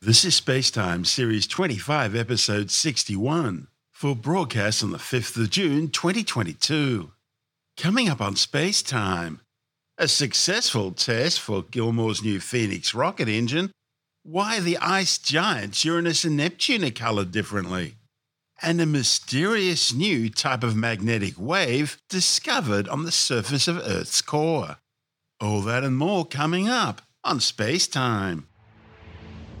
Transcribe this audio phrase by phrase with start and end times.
[0.00, 7.10] This is Spacetime Series 25, Episode 61, for broadcast on the 5th of June 2022.
[7.76, 9.40] Coming up on Spacetime,
[9.98, 13.72] a successful test for Gilmour's new Phoenix rocket engine,
[14.22, 17.96] why the ice giants Uranus and Neptune are coloured differently,
[18.62, 24.76] and a mysterious new type of magnetic wave discovered on the surface of Earth's core.
[25.40, 28.44] All that and more coming up on Spacetime.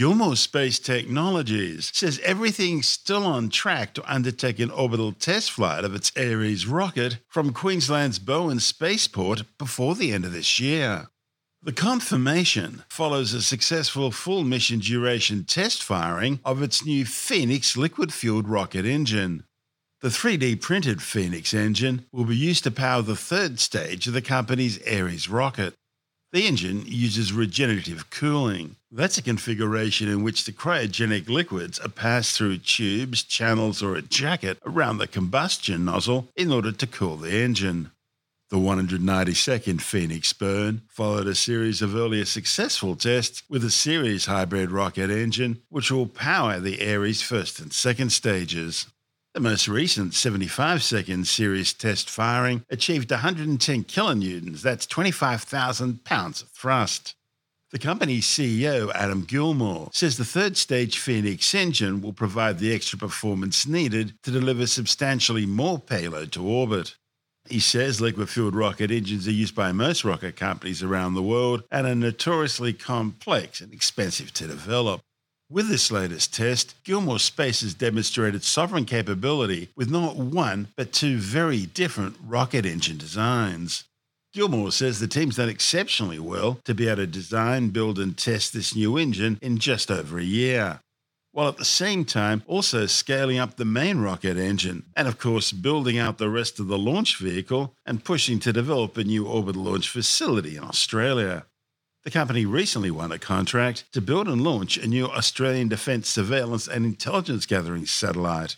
[0.00, 5.94] Gilmour Space Technologies says everything's still on track to undertake an orbital test flight of
[5.94, 11.08] its Eris rocket from Queensland's Bowen Spaceport before the end of this year.
[11.62, 18.10] The confirmation follows a successful full mission duration test firing of its new Phoenix liquid
[18.10, 19.44] fueled rocket engine.
[20.00, 24.22] The 3D printed Phoenix engine will be used to power the third stage of the
[24.22, 25.74] company's Eris rocket.
[26.32, 28.76] The engine uses regenerative cooling.
[28.92, 34.02] That's a configuration in which the cryogenic liquids are passed through tubes, channels, or a
[34.02, 37.90] jacket around the combustion nozzle in order to cool the engine.
[38.50, 44.70] The 192nd Phoenix burn followed a series of earlier successful tests with a Sirius hybrid
[44.70, 48.86] rocket engine, which will power the Eris first and second stages.
[49.32, 56.48] The most recent 75 second series test firing achieved 110 kilonewtons, that's 25,000 pounds of
[56.48, 57.14] thrust.
[57.70, 62.98] The company's CEO, Adam Gilmour, says the third stage Phoenix engine will provide the extra
[62.98, 66.96] performance needed to deliver substantially more payload to orbit.
[67.48, 71.62] He says liquid fueled rocket engines are used by most rocket companies around the world
[71.70, 75.02] and are notoriously complex and expensive to develop.
[75.52, 81.18] With this latest test, Gilmour Space has demonstrated sovereign capability with not one, but two
[81.18, 83.82] very different rocket engine designs.
[84.32, 88.52] Gilmour says the team's done exceptionally well to be able to design, build, and test
[88.52, 90.82] this new engine in just over a year,
[91.32, 95.50] while at the same time also scaling up the main rocket engine, and of course
[95.50, 99.64] building out the rest of the launch vehicle and pushing to develop a new orbital
[99.64, 101.44] launch facility in Australia.
[102.02, 106.66] The company recently won a contract to build and launch a new Australian defence surveillance
[106.66, 108.56] and intelligence gathering satellite.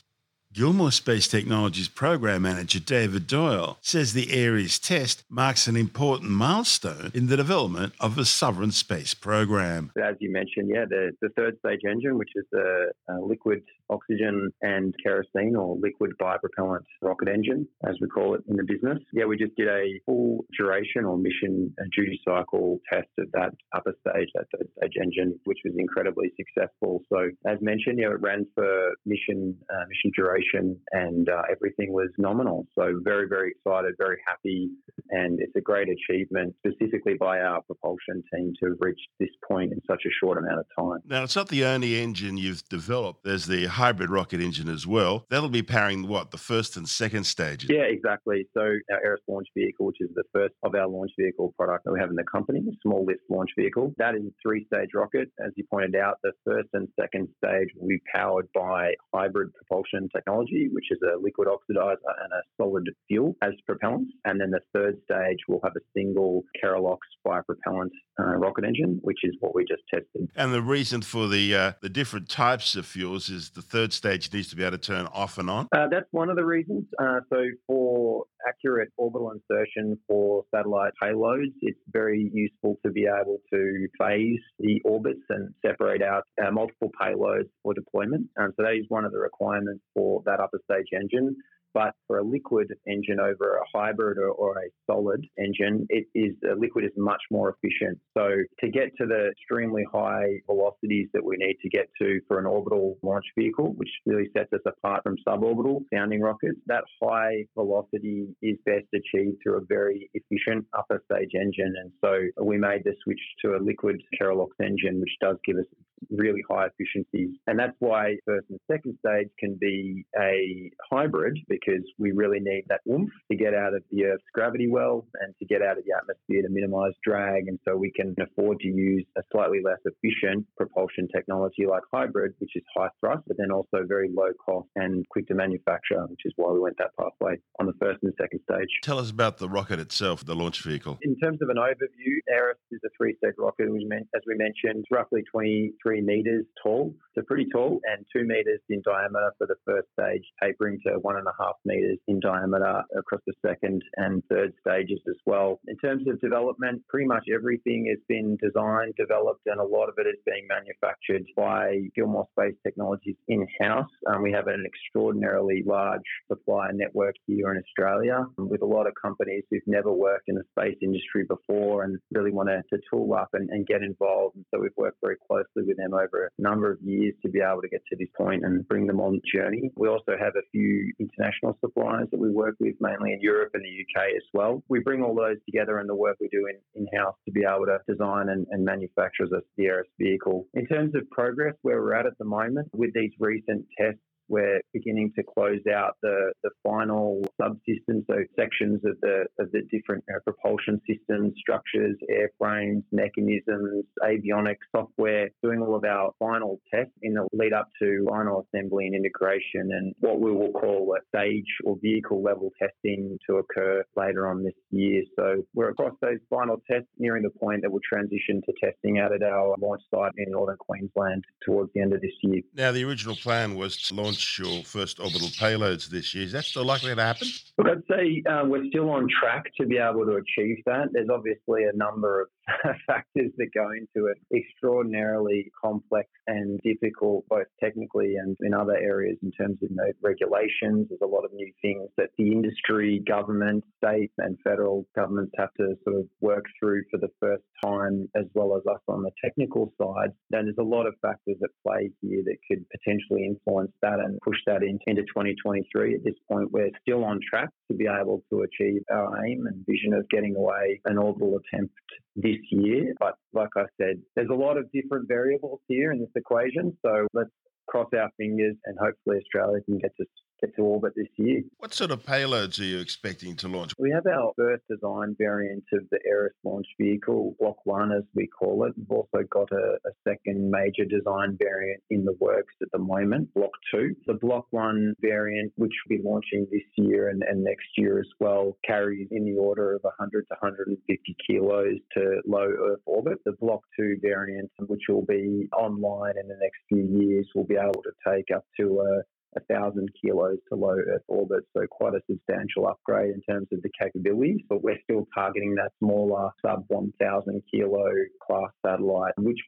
[0.52, 7.10] Gilmour Space Technologies program manager David Doyle says the Eris test marks an important milestone
[7.14, 9.90] in the development of a sovereign space program.
[10.00, 13.62] As you mentioned, yeah, the, the third stage engine, which is a, a uh, liquid
[13.90, 18.98] oxygen and kerosene or liquid bipropellant rocket engine, as we call it in the business.
[19.12, 23.94] Yeah, we just did a full duration or mission duty cycle test of that upper
[24.00, 27.02] stage, that third stage engine, which was incredibly successful.
[27.12, 32.08] So, as mentioned, yeah, it ran for mission uh, mission duration and uh, everything was
[32.18, 32.66] nominal.
[32.74, 34.70] So very, very excited, very happy,
[35.10, 39.72] and it's a great achievement specifically by our propulsion team to have reached this point
[39.72, 41.00] in such a short amount of time.
[41.06, 43.24] Now, it's not the only engine you've developed.
[43.24, 45.26] There's the hybrid rocket engine as well.
[45.30, 47.70] That'll be powering what the first and second stages.
[47.70, 48.46] Yeah, exactly.
[48.54, 51.92] So our Eris launch vehicle, which is the first of our launch vehicle product that
[51.92, 53.92] we have in the company, a small lift launch vehicle.
[53.98, 55.30] That is a three-stage rocket.
[55.44, 60.08] As you pointed out, the first and second stage will be powered by hybrid propulsion
[60.14, 64.08] technology which is a liquid oxidizer and a solid fuel as propellants.
[64.24, 67.90] And then the third stage will have a single Kerolox bipropellant
[68.20, 70.30] uh, rocket engine, which is what we just tested.
[70.36, 74.32] And the reason for the uh, the different types of fuels is the third stage
[74.32, 75.68] needs to be able to turn off and on.
[75.72, 76.84] Uh, that's one of the reasons.
[77.00, 83.38] Uh, so for accurate orbital insertion for satellite payloads, it's very useful to be able
[83.52, 88.26] to phase the orbits and separate out uh, multiple payloads for deployment.
[88.36, 91.36] And so that is one of the requirements for that upper stage engine.
[91.74, 96.34] But for a liquid engine over a hybrid or, or a solid engine, it is
[96.50, 97.98] a liquid is much more efficient.
[98.16, 98.28] So
[98.60, 102.46] to get to the extremely high velocities that we need to get to for an
[102.46, 108.26] orbital launch vehicle, which really sets us apart from suborbital sounding rockets, that high velocity
[108.42, 111.74] is best achieved through a very efficient upper stage engine.
[111.80, 115.66] And so we made the switch to a liquid Kerolox engine, which does give us
[116.10, 117.36] really high efficiencies.
[117.46, 122.64] And that's why first and second stage can be a hybrid because we really need
[122.68, 125.84] that oomph to get out of the Earth's gravity well and to get out of
[125.84, 127.48] the atmosphere to minimize drag.
[127.48, 132.32] And so we can afford to use a slightly less efficient propulsion technology like hybrid,
[132.38, 136.20] which is high thrust, but then also very low cost and quick to manufacture, which
[136.24, 138.68] is why we went that pathway on the first and second stage.
[138.82, 140.98] Tell us about the rocket itself, the launch vehicle.
[141.02, 146.00] In terms of an overview, Eris is a three-stage rocket, as we mentioned, roughly 23
[146.00, 150.78] metres tall, so pretty tall, and two metres in diameter for the first stage, tapering
[150.86, 155.16] to one and a half metres in diameter across the second and third stages as
[155.26, 155.60] well.
[155.68, 159.94] In terms of development, pretty much everything has been designed, developed, and a lot of
[159.98, 163.90] it is being manufactured by Gilmour Space Technologies in-house.
[164.06, 168.94] Um, we have an extraordinarily large supplier network here in Australia with a lot of
[169.00, 173.14] companies who've never worked in the space industry before and really want to, to tool
[173.14, 174.36] up and, and get involved.
[174.36, 177.40] And so we've worked very closely with them over a number of years to be
[177.40, 179.70] able to get to this point and bring them on the journey.
[179.76, 183.64] We also have a few international suppliers that we work with, mainly in Europe and
[183.64, 184.62] the UK as well.
[184.68, 187.66] We bring all those together and the work we do in, in-house to be able
[187.66, 190.46] to design and, and manufacture the Eris vehicle.
[190.54, 194.00] In terms of progress, where we're at at the moment with these recent tests
[194.32, 199.60] we're beginning to close out the, the final subsystems, so sections of the of the
[199.70, 206.94] different uh, propulsion systems, structures, airframes, mechanisms, avionics, software, doing all of our final tests
[207.02, 211.16] in the lead up to final assembly and integration and what we will call a
[211.16, 215.02] stage or vehicle level testing to occur later on this year.
[215.14, 219.12] So we're across those final tests, nearing the point that we'll transition to testing out
[219.12, 222.40] at our launch site in northern Queensland towards the end of this year.
[222.54, 226.24] Now, the original plan was to launch launch your first orbital payloads this year.
[226.24, 227.28] Is that still likely to happen?
[227.58, 230.88] Look, I'd say uh, we're still on track to be able to achieve that.
[230.92, 232.28] There's obviously a number of
[232.86, 234.18] factors that go into it.
[234.34, 239.92] Extraordinarily complex and difficult, both technically and in other areas in terms of you know,
[240.02, 240.88] regulations.
[240.88, 245.52] There's a lot of new things that the industry, government, state, and federal governments have
[245.58, 249.10] to sort of work through for the first time, as well as us on the
[249.22, 250.10] technical side.
[250.32, 254.18] And there's a lot of factors at play here that could potentially influence that and
[254.20, 255.94] push that in, into 2023.
[255.94, 259.64] At this point, we're still on track to be able to achieve our aim and
[259.66, 261.74] vision of getting away an orbital attempt
[262.16, 262.94] this year.
[262.98, 266.76] But like I said, there's a lot of different variables here in this equation.
[266.84, 267.30] So let's
[267.68, 270.06] cross our fingers and hopefully Australia can get to
[270.56, 271.42] to orbit this year.
[271.58, 273.72] What sort of payloads are you expecting to launch?
[273.78, 278.26] We have our first design variant of the Eris launch vehicle, Block 1 as we
[278.26, 278.74] call it.
[278.76, 283.32] We've also got a, a second major design variant in the works at the moment,
[283.34, 283.94] Block 2.
[284.06, 288.08] The Block 1 variant, which we'll be launching this year and, and next year as
[288.20, 293.18] well, carries in the order of 100 to 150 kilos to low Earth orbit.
[293.24, 297.56] The Block 2 variant, which will be online in the next few years, will be
[297.56, 299.02] able to take up to a
[299.48, 303.70] 1,000 kilos to low Earth orbit, so quite a substantial upgrade in terms of the
[303.78, 304.40] capabilities.
[304.48, 307.90] But we're still targeting that smaller sub 1,000 kilo
[308.26, 309.38] class satellite, which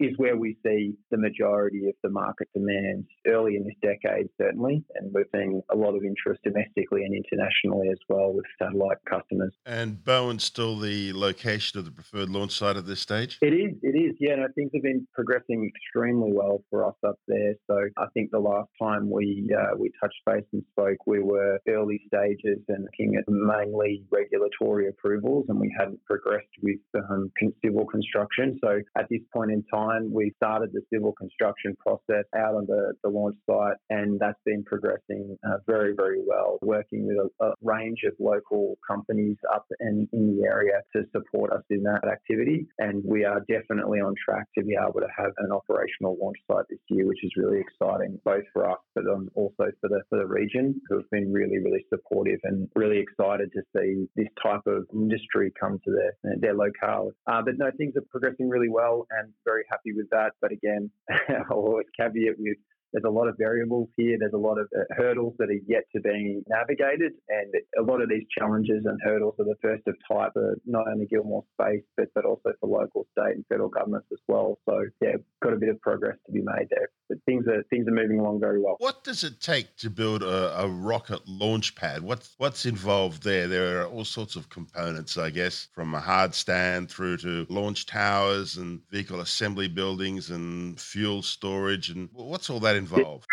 [0.00, 4.84] is where we see the majority of the market demands early in this decade, certainly.
[4.96, 9.54] And we're seeing a lot of interest domestically and internationally as well with satellite customers.
[9.66, 13.38] And Bowen's still the location of the preferred launch site at this stage?
[13.42, 14.16] It is, it is.
[14.20, 17.54] Yeah, no, things have been progressing extremely well for us up there.
[17.66, 21.20] So I think the last time we we uh, we touched base and spoke, we
[21.20, 26.78] were early stages and looking at mainly regulatory approvals, and we hadn't progressed with
[27.10, 27.30] um,
[27.64, 28.58] civil construction.
[28.62, 32.92] So at this point in time, we started the civil construction process out on the,
[33.02, 36.58] the launch site, and that's been progressing uh, very very well.
[36.62, 41.52] Working with a, a, range of local companies up and in the area to support
[41.52, 45.32] us in that activity, and we are definitely on track to be able to have
[45.38, 49.28] an operational launch site this year, which is really exciting both for us but um,
[49.34, 53.50] also for the for the region who have been really really supportive and really excited
[53.52, 57.10] to see this type of industry come to their their locale.
[57.26, 60.32] Uh, but no, things are progressing really well and very happy with that.
[60.40, 60.90] But again,
[61.50, 62.58] I'll always caveat with
[62.92, 64.16] there's a lot of variables here.
[64.18, 68.00] There's a lot of uh, hurdles that are yet to be navigated, and a lot
[68.00, 71.82] of these challenges and hurdles are the first of type for not only Gilmour Space,
[71.96, 74.58] but but also for local, state, and federal governments as well.
[74.68, 77.86] So yeah, got a bit of progress to be made there, but things are things
[77.88, 78.76] are moving along very well.
[78.78, 82.02] What does it take to build a, a rocket launch pad?
[82.02, 83.48] What's what's involved there?
[83.48, 87.86] There are all sorts of components, I guess, from a hard stand through to launch
[87.86, 92.87] towers and vehicle assembly buildings and fuel storage, and what's all that involved?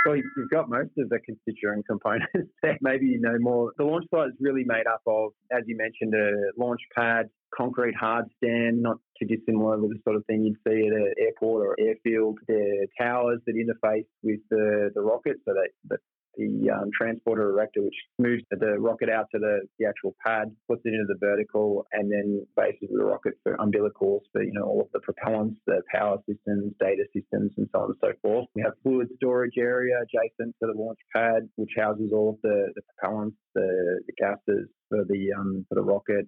[0.06, 2.32] Well, you've got most of the constituent components
[2.64, 2.78] there.
[2.82, 3.72] Maybe you know more.
[3.78, 7.96] The launch site is really made up of, as you mentioned, a launch pad, concrete
[7.96, 11.66] hard stand, not too dissimilar with the sort of thing you'd see at an airport
[11.66, 12.38] or airfield.
[12.48, 16.00] They're towers that interface with the, the rocket so that, that
[16.38, 20.82] the um, transporter erector, which moves the rocket out to the, the actual pad, puts
[20.86, 24.82] it into the vertical, and then bases the rocket for umbilicals for you know all
[24.82, 28.48] of the propellants, the power systems, data systems, and so on and so forth.
[28.56, 32.74] We have fluid storage area adjacent to the launch pad, which houses all of the,
[32.76, 36.28] the propellants, the, the gases for the um, for the rocket.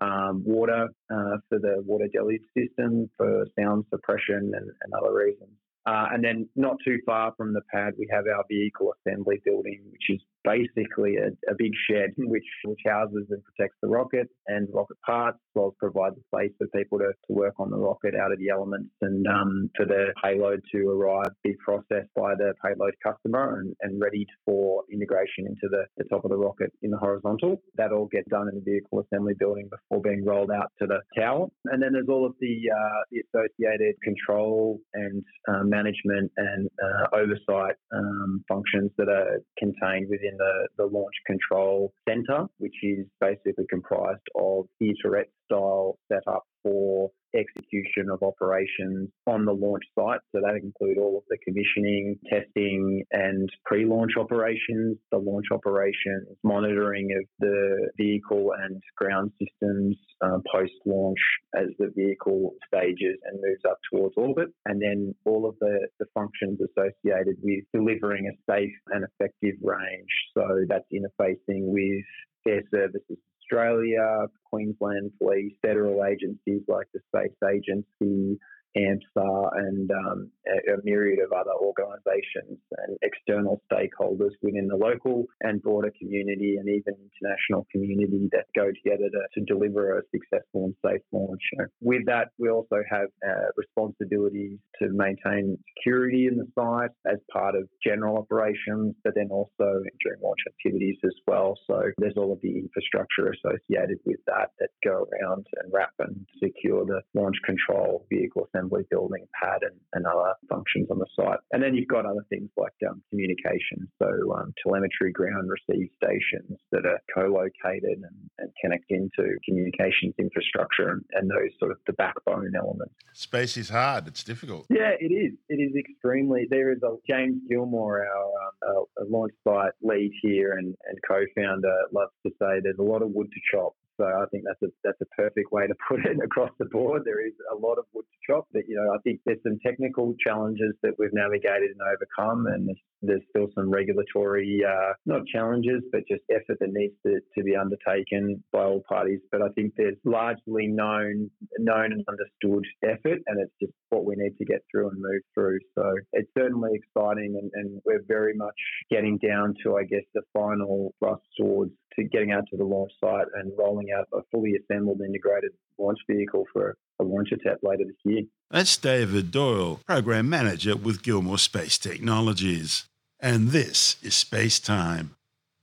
[0.00, 5.52] Um, water uh, for the water deluge system for sound suppression and, and other reasons.
[5.84, 9.82] Uh, and then not too far from the pad, we have our vehicle assembly building,
[9.90, 14.68] which is basically a, a, big shed which, which houses and protects the rocket and
[14.72, 17.76] rocket parts, as well as provides a place for people to, to work on the
[17.76, 22.34] rocket out of the elements and um, for the payload to arrive, be processed by
[22.34, 26.72] the payload customer and, and ready for integration into the, the top of the rocket
[26.82, 27.60] in the horizontal.
[27.76, 31.00] That all gets done in the vehicle assembly building before being rolled out to the
[31.18, 31.46] tower.
[31.66, 37.16] And then there's all of the, uh, the associated control and uh, management and uh,
[37.16, 43.06] oversight um, functions that are contained within in the, the launch control center, which is
[43.20, 50.20] basically comprised of the turret style setup for execution of operations on the launch site.
[50.32, 57.08] So that include all of the commissioning, testing, and pre-launch operations, the launch operations, monitoring
[57.18, 61.18] of the vehicle and ground systems uh, post-launch
[61.54, 66.06] as the vehicle stages and moves up towards orbit, and then all of the, the
[66.14, 70.12] functions associated with delivering a safe and effective range.
[70.34, 72.04] So that's interfacing with
[72.46, 73.18] air services
[73.52, 78.38] Australia, Queensland Police, federal agencies like the Space Agency,
[78.76, 85.26] AMSA and um, a, a, myriad of other organisations and external stakeholders within the local
[85.42, 90.64] and broader community and even international community that go together to, to deliver a successful
[90.64, 91.42] and safe launch.
[91.80, 97.54] With that, we also have uh, responsibilities to maintain security in the site as part
[97.54, 101.54] of general operations, but then also during launch activities as well.
[101.66, 106.26] So there's all of the infrastructure associated with that that go around and wrap and
[106.42, 111.38] secure the launch control vehicle assembly building pad and, and other functions on the site.
[111.52, 116.58] And then you've got other things like um, communication, so um, telemetry ground receive stations
[116.70, 121.92] that are co-located and, and connect into communications infrastructure and, and those sort of the
[121.94, 122.94] backbone elements.
[123.12, 124.06] Space is hard.
[124.08, 124.66] It's difficult.
[124.70, 125.34] Yeah, it is.
[125.48, 126.46] It is extremely.
[126.50, 132.12] There is a James Gilmour, our um, launch site lead here and, and co-founder, loves
[132.26, 135.00] to say there's a lot of wood to chop so I think that's a that's
[135.00, 137.02] a perfect way to put it across the board.
[137.04, 138.46] There is a lot of wood to chop.
[138.52, 142.68] But you know, I think there's some technical challenges that we've navigated and overcome, and
[142.68, 147.44] there's, there's still some regulatory uh, not challenges, but just effort that needs to, to
[147.44, 149.20] be undertaken by all parties.
[149.30, 154.14] But I think there's largely known known and understood effort, and it's just what we
[154.16, 155.58] need to get through and move through.
[155.76, 158.54] So it's certainly exciting, and, and we're very much
[158.90, 162.92] getting down to, I guess, the final thrust towards to getting out to the launch
[163.02, 167.84] site and rolling out a fully assembled integrated launch vehicle for a launch attempt later
[167.84, 168.22] this year.
[168.50, 172.84] That's David Doyle, Program Manager with Gilmour Space Technologies.
[173.20, 175.14] And this is Space Time.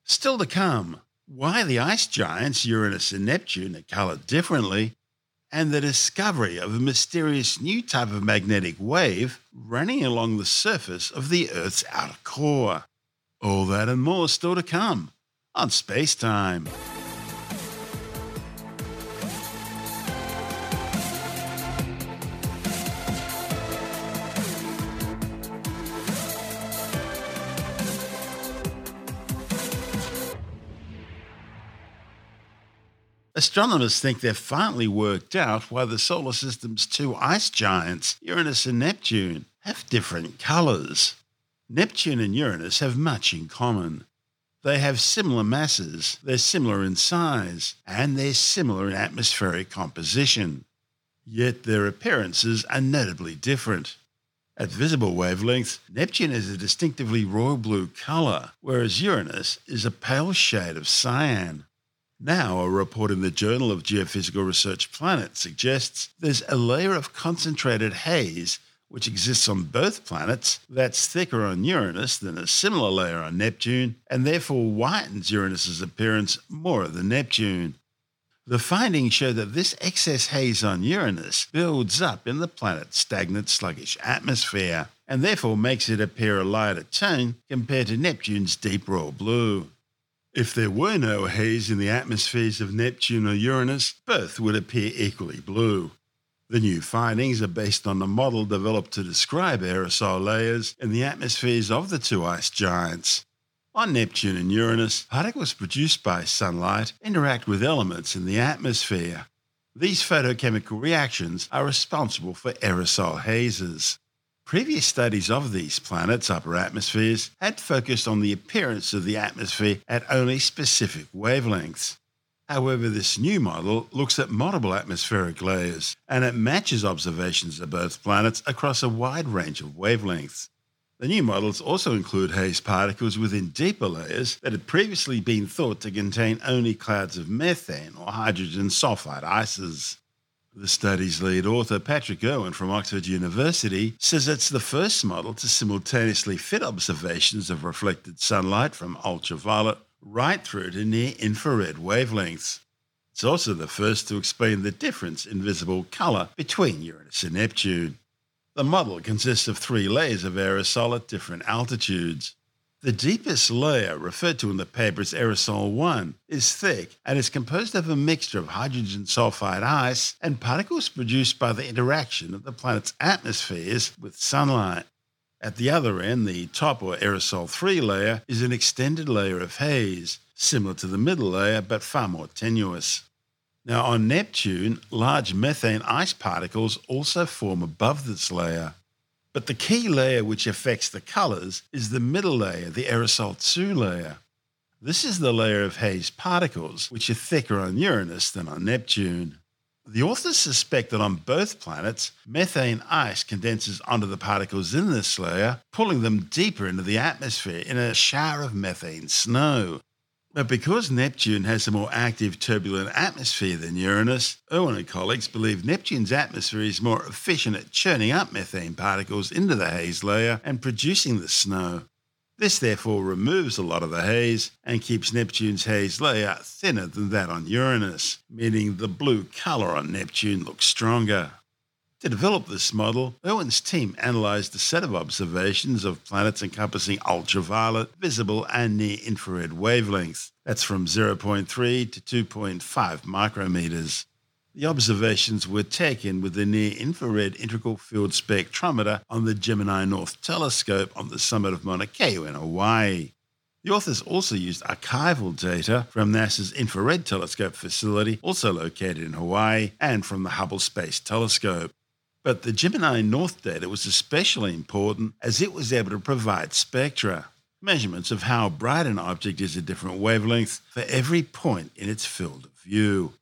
[0.06, 4.94] Still to come, why the ice giants Uranus and Neptune are coloured differently,
[5.52, 11.12] and the discovery of a mysterious new type of magnetic wave running along the surface
[11.12, 12.86] of the Earth's outer core.
[13.42, 15.12] All that and more still to come
[15.56, 16.68] on Space Time.
[33.40, 38.80] Astronomers think they've finally worked out why the solar system's two ice giants, Uranus and
[38.80, 41.16] Neptune, have different colours.
[41.70, 44.04] Neptune and Uranus have much in common.
[44.62, 50.66] They have similar masses, they're similar in size, and they're similar in atmospheric composition.
[51.26, 53.96] Yet their appearances are notably different.
[54.58, 60.34] At visible wavelengths, Neptune is a distinctively royal blue colour, whereas Uranus is a pale
[60.34, 61.64] shade of cyan.
[62.22, 67.14] Now, a report in the Journal of Geophysical Research Planet suggests there's a layer of
[67.14, 68.60] concentrated haze
[68.90, 73.96] which exists on both planets that's thicker on Uranus than a similar layer on Neptune,
[74.10, 77.76] and therefore whitens Uranus's appearance more than Neptune.
[78.46, 83.48] The findings show that this excess haze on Uranus builds up in the planet's stagnant,
[83.48, 89.12] sluggish atmosphere, and therefore makes it appear a lighter tone compared to Neptune's deep royal
[89.12, 89.70] blue.
[90.34, 94.92] If there were no haze in the atmospheres of Neptune or Uranus, both would appear
[94.96, 95.92] equally blue.
[96.50, 101.04] The new findings are based on a model developed to describe aerosol layers in the
[101.04, 103.26] atmospheres of the two ice giants.
[103.74, 109.28] On Neptune and Uranus, particles produced by sunlight interact with elements in the atmosphere.
[109.76, 113.98] These photochemical reactions are responsible for aerosol hazes.
[114.50, 119.78] Previous studies of these planets' upper atmospheres had focused on the appearance of the atmosphere
[119.88, 121.98] at only specific wavelengths.
[122.48, 128.02] However, this new model looks at multiple atmospheric layers and it matches observations of both
[128.02, 130.50] planets across a wide range of wavelengths.
[130.98, 135.80] The new models also include haze particles within deeper layers that had previously been thought
[135.82, 140.00] to contain only clouds of methane or hydrogen sulfide ices.
[140.56, 145.48] The study's lead author, Patrick Irwin from Oxford University, says it's the first model to
[145.48, 152.62] simultaneously fit observations of reflected sunlight from ultraviolet right through to near infrared wavelengths.
[153.12, 158.00] It's also the first to explain the difference in visible colour between Uranus and Neptune.
[158.56, 162.36] The model consists of three layers of aerosol at different altitudes.
[162.82, 167.30] The deepest layer, referred to in the paper as aerosol 1, is thick and is
[167.30, 172.44] composed of a mixture of hydrogen sulfide ice and particles produced by the interaction of
[172.44, 174.86] the planet's atmospheres with sunlight.
[175.42, 179.58] At the other end, the top or aerosol 3 layer is an extended layer of
[179.58, 183.04] haze, similar to the middle layer but far more tenuous.
[183.66, 188.76] Now, on Neptune, large methane ice particles also form above this layer.
[189.34, 193.74] But the key layer which affects the colours is the middle layer, the aerosol 2
[193.74, 194.18] layer.
[194.82, 199.38] This is the layer of haze particles which are thicker on Uranus than on Neptune.
[199.86, 205.18] The authors suspect that on both planets, methane ice condenses onto the particles in this
[205.20, 209.82] layer, pulling them deeper into the atmosphere in a shower of methane snow.
[210.32, 215.66] But because Neptune has a more active turbulent atmosphere than Uranus, Irwin and colleagues believe
[215.66, 220.62] Neptune's atmosphere is more efficient at churning up methane particles into the haze layer and
[220.62, 221.84] producing the snow.
[222.38, 227.10] This therefore removes a lot of the haze and keeps Neptune's haze layer thinner than
[227.10, 231.32] that on Uranus, meaning the blue colour on Neptune looks stronger.
[232.02, 237.94] To develop this model, Irwin's team analysed a set of observations of planets encompassing ultraviolet,
[238.00, 240.32] visible, and near infrared wavelengths.
[240.46, 241.46] That's from 0.3
[241.92, 244.06] to 2.5 micrometers.
[244.56, 250.22] The observations were taken with the near infrared integral field spectrometer on the Gemini North
[250.22, 253.12] Telescope on the summit of Mauna Kea in Hawaii.
[253.66, 259.74] The authors also used archival data from NASA's Infrared Telescope facility, also located in Hawaii,
[259.82, 261.74] and from the Hubble Space Telescope.
[262.24, 267.30] But the Gemini North data was especially important as it was able to provide spectra,
[267.62, 272.06] measurements of how bright an object is at different wavelengths for every point in its
[272.06, 273.14] field of view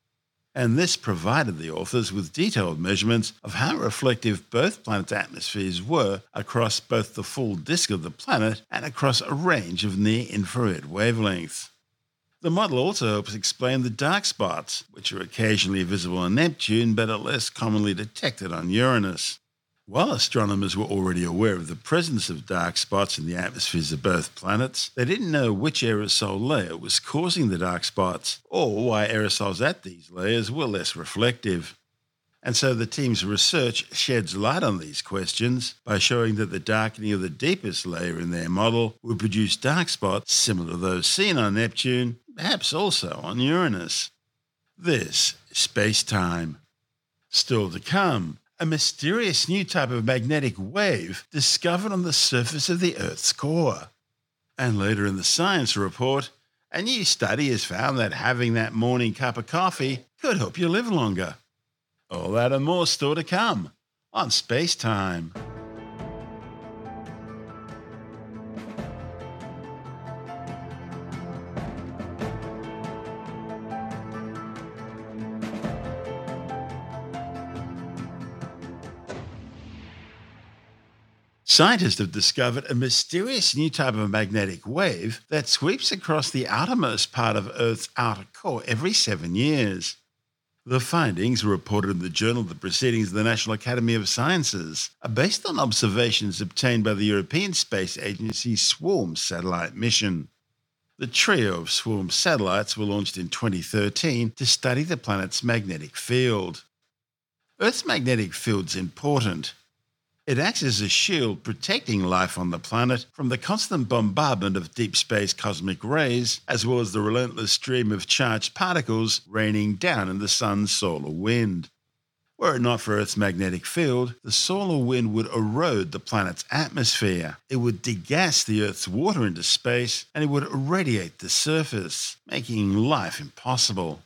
[0.57, 6.23] and this provided the authors with detailed measurements of how reflective both planets' atmospheres were
[6.33, 10.81] across both the full disk of the planet and across a range of near infrared
[10.81, 11.69] wavelengths.
[12.41, 17.09] The model also helps explain the dark spots, which are occasionally visible on Neptune but
[17.09, 19.39] are less commonly detected on Uranus.
[19.87, 24.03] While astronomers were already aware of the presence of dark spots in the atmospheres of
[24.03, 29.07] both planets, they didn't know which aerosol layer was causing the dark spots or why
[29.07, 31.75] aerosols at these layers were less reflective.
[32.43, 37.13] And so the team's research sheds light on these questions by showing that the darkening
[37.13, 41.37] of the deepest layer in their model would produce dark spots similar to those seen
[41.37, 44.11] on Neptune, perhaps also on Uranus.
[44.77, 46.59] This is space time.
[47.29, 52.79] Still to come, a mysterious new type of magnetic wave discovered on the surface of
[52.79, 53.89] the Earth's core.
[54.57, 56.29] And later in the science report,
[56.71, 60.69] a new study has found that having that morning cup of coffee could help you
[60.69, 61.35] live longer.
[62.09, 63.71] All that and more still to come
[64.13, 65.33] on Space Time.
[81.57, 87.11] Scientists have discovered a mysterious new type of magnetic wave that sweeps across the outermost
[87.11, 89.95] part of Earth's outer core every seven years.
[90.67, 94.91] The findings, reported in the Journal of the Proceedings of the National Academy of Sciences,
[95.01, 100.27] are based on observations obtained by the European Space Agency's SWARM satellite mission.
[100.99, 106.65] The trio of SWARM satellites were launched in 2013 to study the planet's magnetic field.
[107.59, 109.55] Earth's magnetic field is important
[110.27, 114.75] It acts as a shield protecting life on the planet from the constant bombardment of
[114.75, 120.09] deep space cosmic rays, as well as the relentless stream of charged particles raining down
[120.09, 121.69] in the sun's solar wind.
[122.37, 127.37] Were it not for Earth's magnetic field, the solar wind would erode the planet's atmosphere.
[127.49, 132.73] It would degas the Earth's water into space, and it would irradiate the surface, making
[132.73, 134.01] life impossible.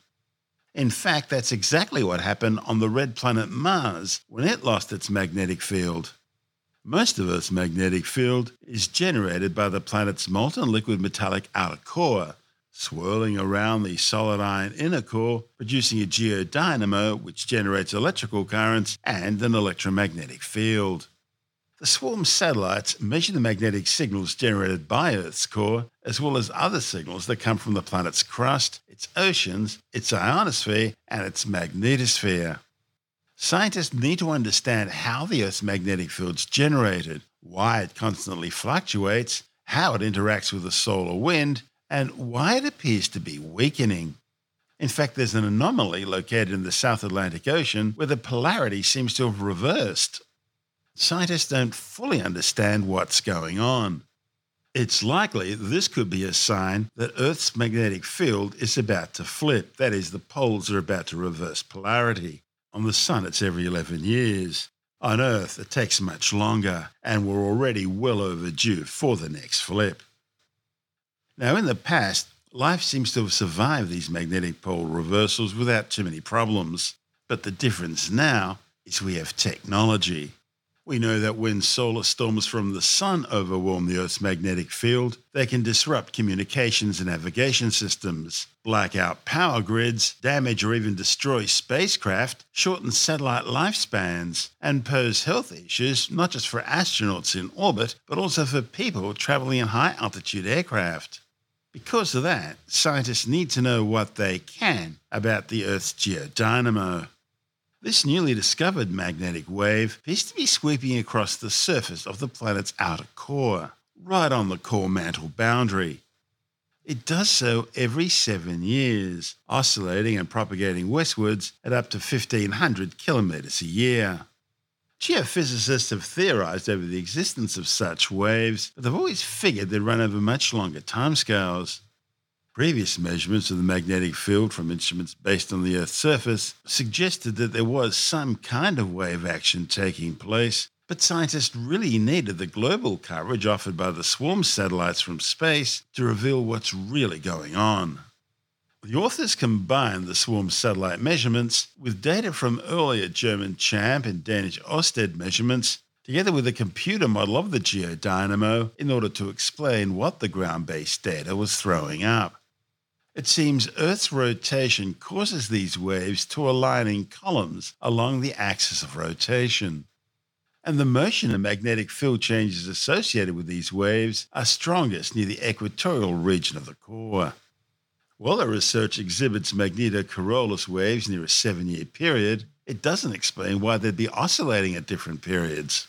[0.74, 5.10] In fact, that's exactly what happened on the red planet Mars when it lost its
[5.10, 6.14] magnetic field.
[6.84, 12.36] Most of Earth's magnetic field is generated by the planet's molten liquid metallic outer core,
[12.72, 19.42] swirling around the solid iron inner core, producing a geodynamo which generates electrical currents and
[19.42, 21.08] an electromagnetic field.
[21.82, 26.80] The swarm satellites measure the magnetic signals generated by Earth's core, as well as other
[26.80, 32.60] signals that come from the planet's crust, its oceans, its ionosphere, and its magnetosphere.
[33.36, 39.42] Scientists need to understand how the Earth's magnetic field is generated, why it constantly fluctuates,
[39.64, 44.14] how it interacts with the solar wind, and why it appears to be weakening.
[44.80, 49.16] In fact, there's an anomaly located in the South Atlantic Ocean where the polarity seems
[49.16, 50.22] to have reversed
[50.96, 54.04] scientists don't fully understand what's going on.
[54.74, 59.78] It's likely this could be a sign that Earth's magnetic field is about to flip,
[59.78, 62.42] that is, the poles are about to reverse polarity.
[62.74, 64.70] On the Sun, it's every 11 years.
[65.02, 70.04] On Earth, it takes much longer, and we're already well overdue for the next flip.
[71.38, 76.04] Now, in the past, life seems to have survived these magnetic pole reversals without too
[76.04, 76.96] many problems.
[77.28, 80.32] But the difference now is we have technology.
[80.92, 85.46] We know that when solar storms from the sun overwhelm the Earth's magnetic field, they
[85.46, 92.44] can disrupt communications and navigation systems, black out power grids, damage or even destroy spacecraft,
[92.52, 98.44] shorten satellite lifespans, and pose health issues not just for astronauts in orbit, but also
[98.44, 101.22] for people traveling in high altitude aircraft.
[101.72, 107.08] Because of that, scientists need to know what they can about the Earth's geodynamo.
[107.84, 112.76] This newly discovered magnetic wave appears to be sweeping across the surface of the planet's
[112.78, 113.72] outer core,
[114.04, 116.02] right on the core mantle boundary.
[116.86, 123.62] It does so every seven years, oscillating and propagating westwards at up to 1500 kilometres
[123.62, 124.28] a year.
[125.00, 130.02] Geophysicists have theorized over the existence of such waves, but they've always figured they'd run
[130.02, 131.80] over much longer timescales.
[132.54, 137.54] Previous measurements of the magnetic field from instruments based on the Earth's surface suggested that
[137.54, 142.98] there was some kind of wave action taking place, but scientists really needed the global
[142.98, 148.00] coverage offered by the swarm satellites from space to reveal what's really going on.
[148.84, 154.60] The authors combined the swarm satellite measurements with data from earlier German CHAMP and Danish
[154.64, 160.20] Orsted measurements, together with a computer model of the geodynamo, in order to explain what
[160.20, 162.41] the ground based data was throwing up.
[163.14, 168.96] It seems Earth's rotation causes these waves to align in columns along the axis of
[168.96, 169.86] rotation.
[170.64, 175.46] And the motion and magnetic field changes associated with these waves are strongest near the
[175.46, 177.34] equatorial region of the core.
[178.18, 183.78] While the research exhibits magneto-Coriolis waves near a seven year period, it doesn't explain why
[183.78, 185.88] they'd be oscillating at different periods.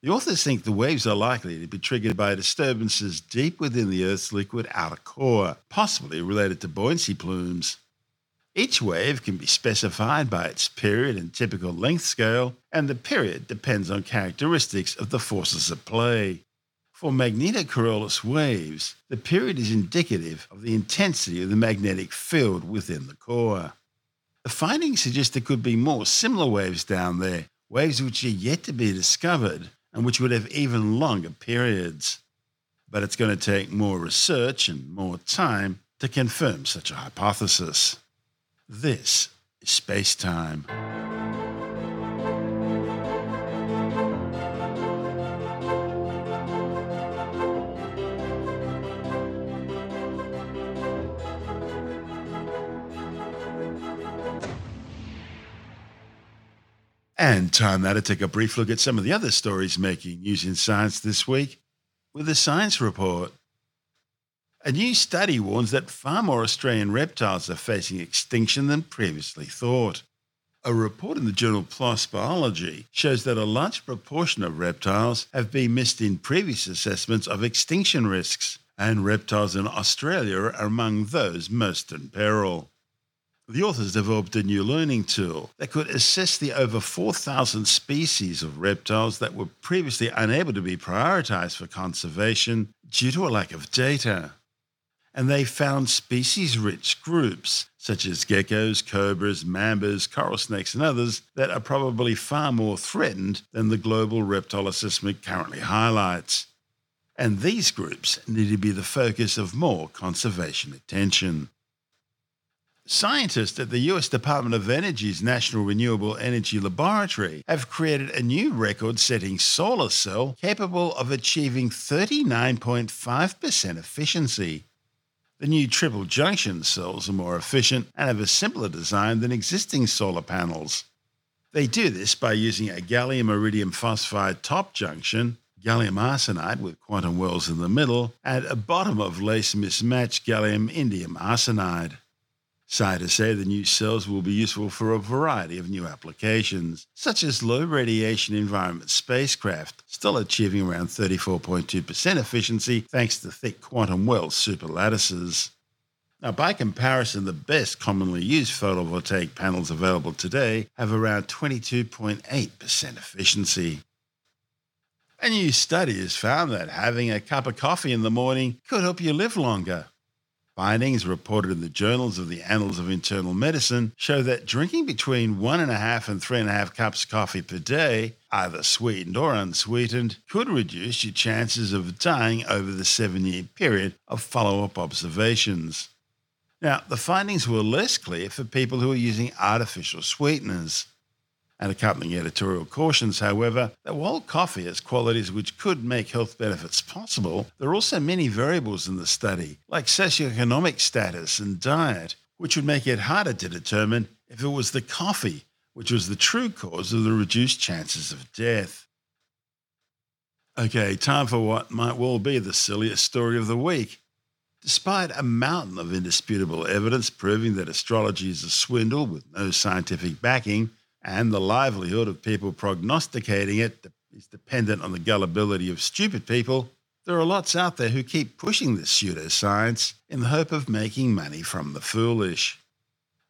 [0.00, 4.04] The authors think the waves are likely to be triggered by disturbances deep within the
[4.04, 7.78] Earth's liquid outer core, possibly related to buoyancy plumes.
[8.54, 13.48] Each wave can be specified by its period and typical length scale, and the period
[13.48, 16.42] depends on characteristics of the forces at play.
[16.92, 23.08] For magneto-Coriolis waves, the period is indicative of the intensity of the magnetic field within
[23.08, 23.72] the core.
[24.44, 28.62] The findings suggest there could be more similar waves down there, waves which are yet
[28.64, 32.20] to be discovered, and which would have even longer periods.
[32.90, 37.96] But it's going to take more research and more time to confirm such a hypothesis.
[38.68, 39.28] This
[39.60, 40.64] is space time.
[57.28, 60.22] And time now to take a brief look at some of the other stories making
[60.22, 61.60] news in science this week
[62.14, 63.32] with a science report.
[64.64, 70.04] A new study warns that far more Australian reptiles are facing extinction than previously thought.
[70.64, 75.50] A report in the journal PLOS Biology shows that a large proportion of reptiles have
[75.50, 81.50] been missed in previous assessments of extinction risks, and reptiles in Australia are among those
[81.50, 82.70] most in peril.
[83.50, 88.60] The authors developed a new learning tool that could assess the over 4,000 species of
[88.60, 93.70] reptiles that were previously unable to be prioritized for conservation due to a lack of
[93.70, 94.32] data.
[95.14, 101.22] And they found species rich groups, such as geckos, cobras, mambas, coral snakes, and others,
[101.34, 106.48] that are probably far more threatened than the global reptile assessment currently highlights.
[107.16, 111.48] And these groups need to be the focus of more conservation attention.
[112.90, 118.50] Scientists at the US Department of Energy's National Renewable Energy Laboratory have created a new
[118.50, 124.64] record setting solar cell capable of achieving 39.5% efficiency.
[125.38, 129.86] The new triple junction cells are more efficient and have a simpler design than existing
[129.86, 130.84] solar panels.
[131.52, 137.18] They do this by using a gallium indium phosphide top junction, gallium arsenide with quantum
[137.18, 141.98] wells in the middle, and a bottom of lace mismatched gallium indium arsenide.
[142.70, 147.22] Scientists say the new cells will be useful for a variety of new applications, such
[147.22, 154.26] as low radiation environment spacecraft, still achieving around 34.2% efficiency thanks to thick quantum well
[154.26, 155.48] superlattices.
[156.20, 163.80] Now, by comparison, the best commonly used photovoltaic panels available today have around 22.8% efficiency.
[165.22, 168.82] A new study has found that having a cup of coffee in the morning could
[168.82, 169.86] help you live longer.
[170.58, 175.38] Findings reported in the journals of the Annals of Internal Medicine show that drinking between
[175.38, 178.64] one and a half and three and a half cups of coffee per day, either
[178.64, 184.20] sweetened or unsweetened, could reduce your chances of dying over the seven year period of
[184.20, 185.90] follow up observations.
[186.60, 190.86] Now, the findings were less clear for people who are using artificial sweeteners.
[191.60, 196.80] And accompanying editorial cautions, however, that while coffee has qualities which could make health benefits
[196.80, 202.54] possible, there are also many variables in the study, like socioeconomic status and diet, which
[202.54, 205.44] would make it harder to determine if it was the coffee
[205.78, 208.88] which was the true cause of the reduced chances of death.
[210.58, 214.00] Okay, time for what might well be the silliest story of the week.
[214.60, 220.20] Despite a mountain of indisputable evidence proving that astrology is a swindle with no scientific
[220.20, 220.70] backing,
[221.02, 226.70] and the livelihood of people prognosticating it is dependent on the gullibility of stupid people,
[227.06, 231.14] there are lots out there who keep pushing this pseudoscience in the hope of making
[231.14, 232.58] money from the foolish.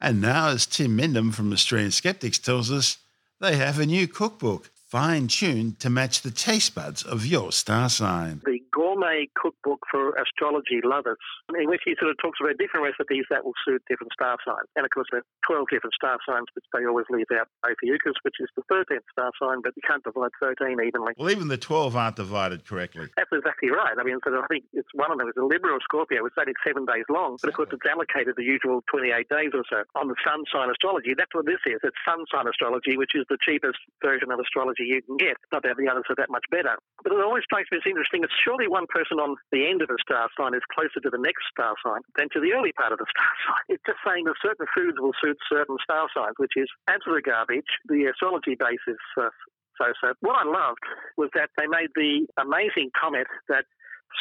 [0.00, 2.98] And now, as Tim Mendham from Australian Skeptics tells us,
[3.40, 7.88] they have a new cookbook fine tuned to match the taste buds of your star
[7.88, 8.40] sign.
[8.44, 8.57] The
[8.98, 11.18] gourmet cookbook for astrology lovers,
[11.54, 14.66] in which he sort of talks about different recipes that will suit different star signs.
[14.76, 18.18] And of course, there are 12 different star signs, which they always leave out Ophiuchus,
[18.22, 21.14] which is the 13th star sign, but you can't divide 13 evenly.
[21.16, 23.08] Well, even the 12 aren't divided correctly.
[23.16, 23.94] That's exactly right.
[23.94, 26.34] I mean, of, I think it's one of them is a Libra or Scorpio, which
[26.38, 29.82] only seven days long, but of course, it's allocated the usual 28 days or so.
[29.94, 31.78] On the sun sign astrology, that's what this is.
[31.82, 35.38] It's sun sign astrology, which is the cheapest version of astrology you can get.
[35.52, 36.78] Not that the others are that much better.
[37.02, 39.90] But it always strikes me as interesting It's surely one person on the end of
[39.90, 42.92] a star sign is closer to the next star sign than to the early part
[42.92, 43.64] of the star sign.
[43.68, 47.68] It's just saying that certain foods will suit certain star signs, which is absolute garbage.
[47.87, 49.31] The astrology base is uh,
[49.79, 50.12] so so.
[50.20, 50.83] What I loved
[51.16, 53.64] was that they made the amazing comment that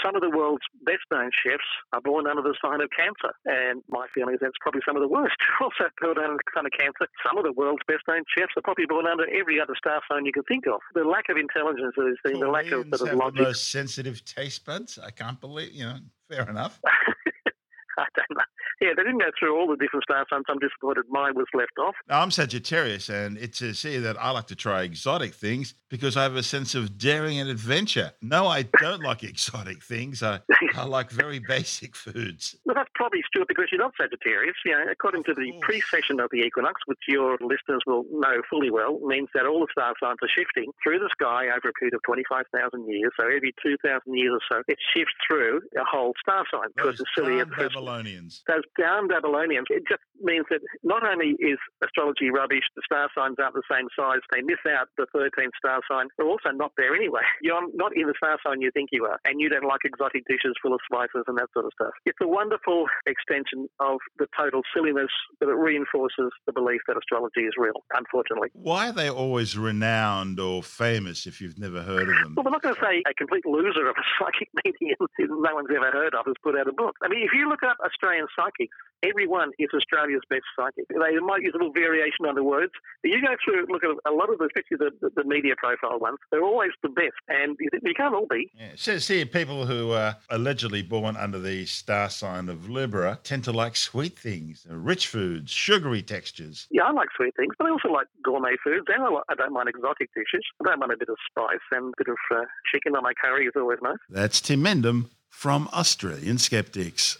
[0.03, 3.33] some of the world's best known chefs are born under the sign of Cancer.
[3.45, 6.65] And my feeling is that's probably some of the worst also born under the sign
[6.65, 7.07] of Cancer.
[7.25, 10.25] Some of the world's best known chefs are probably born under every other star sign
[10.25, 10.79] you can think of.
[10.93, 13.37] The lack of intelligence that is seen, the lack of, sort of logic.
[13.37, 14.99] The most sensitive taste buds.
[14.99, 16.79] I can't believe, you know, fair enough.
[17.97, 18.43] I don't know
[18.81, 20.45] yeah, they didn't go through all the different star signs.
[20.49, 21.95] I'm disappointed mine was left off.
[22.07, 26.17] Now, I'm Sagittarius, and it's to see that I like to try exotic things because
[26.17, 28.11] I have a sense of daring and adventure.
[28.21, 30.21] No, I don't like exotic things.
[30.21, 30.41] I,
[30.75, 32.55] I like very basic foods.
[32.65, 34.55] Well, that's probably, Stuart, because you're not Sagittarius.
[34.65, 38.69] You know, according to the precession of the equinox, which your listeners will know fully
[38.69, 41.95] well, means that all the star signs are shifting through the sky over a period
[41.95, 43.11] of 25,000 years.
[43.17, 46.69] So every 2,000 years or so, it shifts through a whole star sign.
[46.75, 48.43] Because the silly Babylonians.
[48.47, 49.67] Those down Babylonians.
[49.69, 53.87] It just means that not only is astrology rubbish, the star signs aren't the same
[53.95, 56.07] size, they miss out the 13th star sign.
[56.17, 57.21] They're also not there anyway.
[57.41, 60.23] You're not in the star sign you think you are, and you don't like exotic
[60.27, 61.93] dishes full of spices and that sort of stuff.
[62.05, 67.41] It's a wonderful extension of the total silliness, but it reinforces the belief that astrology
[67.41, 68.49] is real, unfortunately.
[68.53, 72.33] Why are they always renowned or famous if you've never heard of them?
[72.35, 75.69] Well, we're not going to say a complete loser of a psychic medium no one's
[75.73, 76.95] ever heard of has put out a book.
[77.03, 80.87] I mean, if you look up Australian psychics, everyone is Australia's best psychic.
[80.89, 82.71] They might use a little variation on the words.
[83.01, 85.99] But you go through look at a lot of the, especially the, the, media profile
[85.99, 86.17] ones.
[86.31, 88.49] They're always the best, and you, you can't all be.
[88.57, 93.19] Yeah, it says here people who are allegedly born under the star sign of Libra
[93.23, 96.67] tend to like sweet things, rich foods, sugary textures.
[96.71, 99.35] Yeah, I like sweet things, but I also like gourmet foods, and I, like, I
[99.35, 100.43] don't mind exotic dishes.
[100.61, 103.13] I don't mind a bit of spice, and a bit of uh, chicken on my
[103.21, 103.97] curry is always nice.
[104.09, 107.19] That's Tim Mendham from Australian Skeptics.